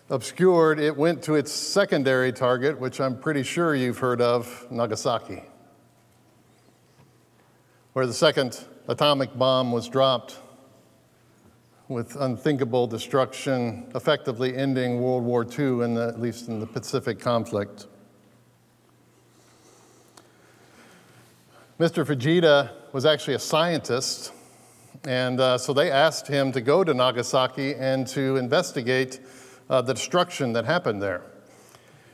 [0.09, 5.43] obscured, it went to its secondary target, which I'm pretty sure you've heard of Nagasaki,
[7.93, 10.37] where the second atomic bomb was dropped
[11.87, 17.19] with unthinkable destruction, effectively ending World War II, in the, at least in the Pacific
[17.19, 17.87] conflict.
[21.83, 22.05] Mr.
[22.05, 24.31] Fujita was actually a scientist
[25.03, 29.19] and uh, so they asked him to go to Nagasaki and to investigate
[29.69, 31.23] uh, the destruction that happened there.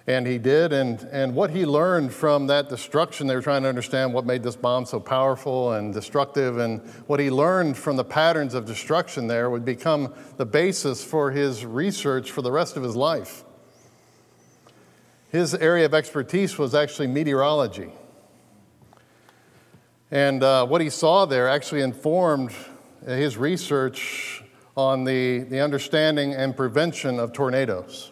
[0.07, 3.69] And he did, and, and what he learned from that destruction, they were trying to
[3.69, 8.03] understand what made this bomb so powerful and destructive, and what he learned from the
[8.03, 12.81] patterns of destruction there would become the basis for his research for the rest of
[12.81, 13.43] his life.
[15.31, 17.91] His area of expertise was actually meteorology.
[20.11, 22.51] And uh, what he saw there actually informed
[23.05, 24.43] his research
[24.75, 28.11] on the, the understanding and prevention of tornadoes.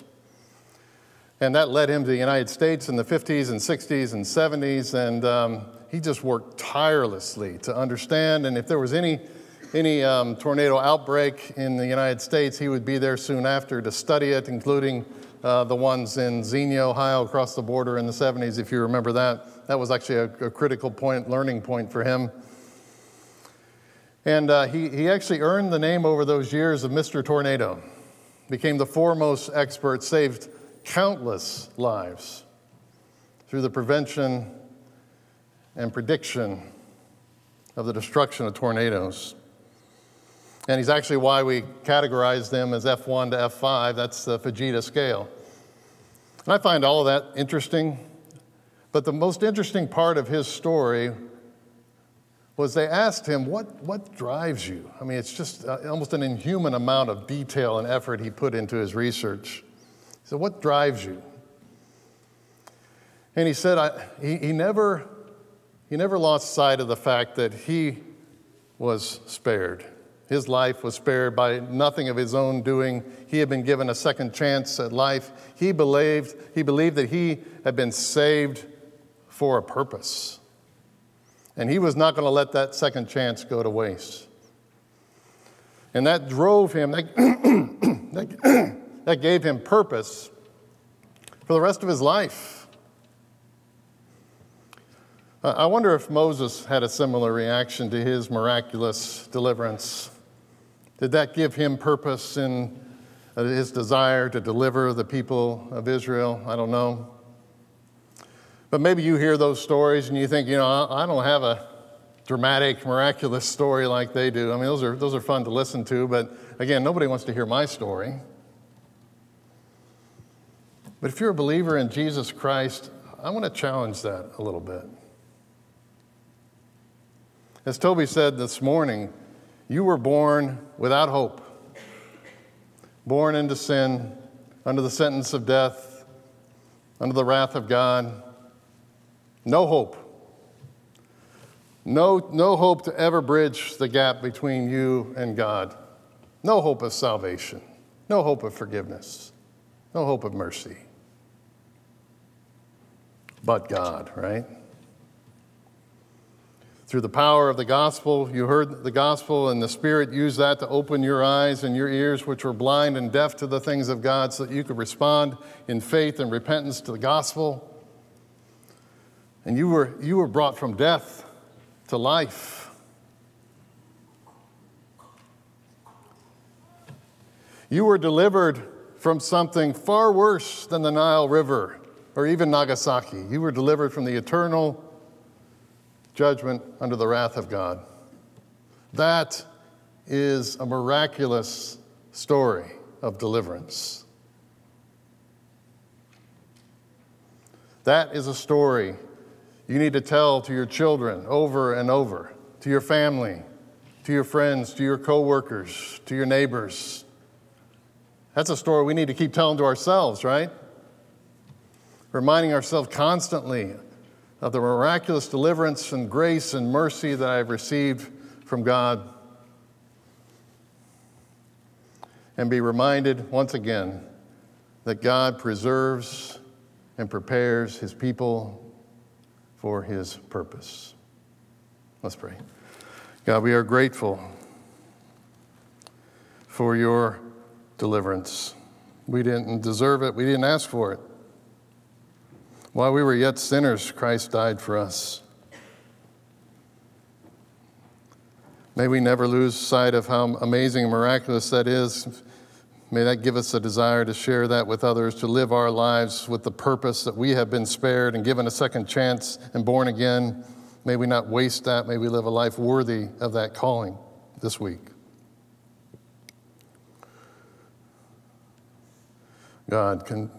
[1.40, 4.94] And that led him to the United States in the 50s and 60s and 70s,
[4.94, 8.46] and um, he just worked tirelessly to understand.
[8.46, 9.20] And if there was any,
[9.74, 13.92] any um, tornado outbreak in the United States, he would be there soon after to
[13.92, 15.06] study it, including
[15.44, 19.12] uh, the ones in Xenia, Ohio, across the border in the 70s, if you remember
[19.14, 19.57] that.
[19.68, 22.32] That was actually a, a critical point, learning point for him.
[24.24, 27.24] And uh, he, he actually earned the name over those years of Mr.
[27.24, 27.82] Tornado,
[28.50, 30.50] became the foremost expert, saved
[30.84, 32.44] countless lives
[33.48, 34.52] through the prevention
[35.76, 36.72] and prediction
[37.76, 39.36] of the destruction of tornadoes.
[40.70, 43.96] And he's actually why we categorize them as F1 to F5.
[43.96, 45.30] That's the Fujita scale.
[46.46, 48.00] And I find all of that interesting.
[48.92, 51.12] But the most interesting part of his story
[52.58, 54.92] was they asked him, what, what drives you?
[55.00, 58.56] I mean, it's just uh, almost an inhuman amount of detail and effort he put
[58.56, 59.64] into his research.
[60.10, 61.22] He said, What drives you?
[63.36, 65.08] And he said, I, he, he, never,
[65.88, 68.00] he never lost sight of the fact that he
[68.80, 69.86] was spared.
[70.28, 73.04] His life was spared by nothing of his own doing.
[73.28, 75.32] He had been given a second chance at life.
[75.56, 78.66] He believed, he believed that he had been saved
[79.38, 80.40] for a purpose.
[81.56, 84.26] And he was not going to let that second chance go to waste.
[85.94, 87.06] And that drove him, that,
[89.06, 90.32] that gave him purpose
[91.46, 92.68] for the rest of his life.
[95.44, 100.10] I wonder if Moses had a similar reaction to his miraculous deliverance.
[100.98, 102.84] Did that give him purpose in
[103.36, 106.42] uh, his desire to deliver the people of Israel?
[106.48, 107.17] I don't know.
[108.70, 111.68] But maybe you hear those stories and you think, you know, I don't have a
[112.26, 114.52] dramatic, miraculous story like they do.
[114.52, 117.34] I mean, those are, those are fun to listen to, but again, nobody wants to
[117.34, 118.16] hear my story.
[121.00, 122.92] But if you're a believer in Jesus Christ,
[123.22, 124.84] I want to challenge that a little bit.
[127.66, 129.14] As Toby said this morning,
[129.70, 131.42] you were born without hope,
[133.06, 134.18] born into sin,
[134.66, 136.04] under the sentence of death,
[137.00, 138.24] under the wrath of God.
[139.48, 139.96] No hope.
[141.86, 145.74] No, no hope to ever bridge the gap between you and God.
[146.44, 147.62] No hope of salvation.
[148.10, 149.32] No hope of forgiveness.
[149.96, 150.76] No hope of mercy.
[153.42, 154.44] But God, right?
[156.88, 160.60] Through the power of the gospel, you heard the gospel, and the Spirit used that
[160.60, 163.88] to open your eyes and your ears, which were blind and deaf to the things
[163.88, 165.38] of God, so that you could respond
[165.70, 167.77] in faith and repentance to the gospel.
[169.48, 171.26] And you were, you were brought from death
[171.88, 172.70] to life.
[177.70, 178.62] You were delivered
[178.98, 181.80] from something far worse than the Nile River
[182.16, 183.24] or even Nagasaki.
[183.30, 184.84] You were delivered from the eternal
[186.14, 187.80] judgment under the wrath of God.
[188.92, 189.46] That
[190.08, 191.78] is a miraculous
[192.12, 194.04] story of deliverance.
[197.86, 198.98] That is a story
[199.68, 203.42] you need to tell to your children over and over, to your family,
[204.06, 207.04] to your friends, to your coworkers, to your neighbors.
[208.34, 210.50] That's a story we need to keep telling to ourselves, right?
[212.14, 213.74] Reminding ourselves constantly
[214.40, 218.10] of the miraculous deliverance and grace and mercy that I've received
[218.46, 219.10] from God.
[222.38, 224.06] And be reminded once again
[224.86, 226.40] that God preserves
[226.98, 228.64] and prepares his people
[229.58, 230.94] for his purpose.
[232.04, 232.34] Let's pray.
[233.26, 234.20] God, we are grateful
[236.48, 237.20] for your
[237.78, 238.56] deliverance.
[239.08, 241.00] We didn't deserve it, we didn't ask for it.
[242.74, 245.24] While we were yet sinners, Christ died for us.
[248.76, 252.22] May we never lose sight of how amazing and miraculous that is.
[252.90, 256.30] May that give us a desire to share that with others, to live our lives
[256.30, 259.90] with the purpose that we have been spared and given a second chance and born
[259.90, 260.46] again.
[260.86, 261.86] May we not waste that.
[261.86, 263.98] May we live a life worthy of that calling
[264.42, 264.80] this week.
[269.70, 270.32] God, can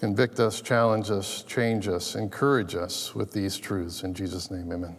[0.00, 4.02] convict us, challenge us, change us, encourage us with these truths.
[4.02, 4.96] In Jesus' name, amen.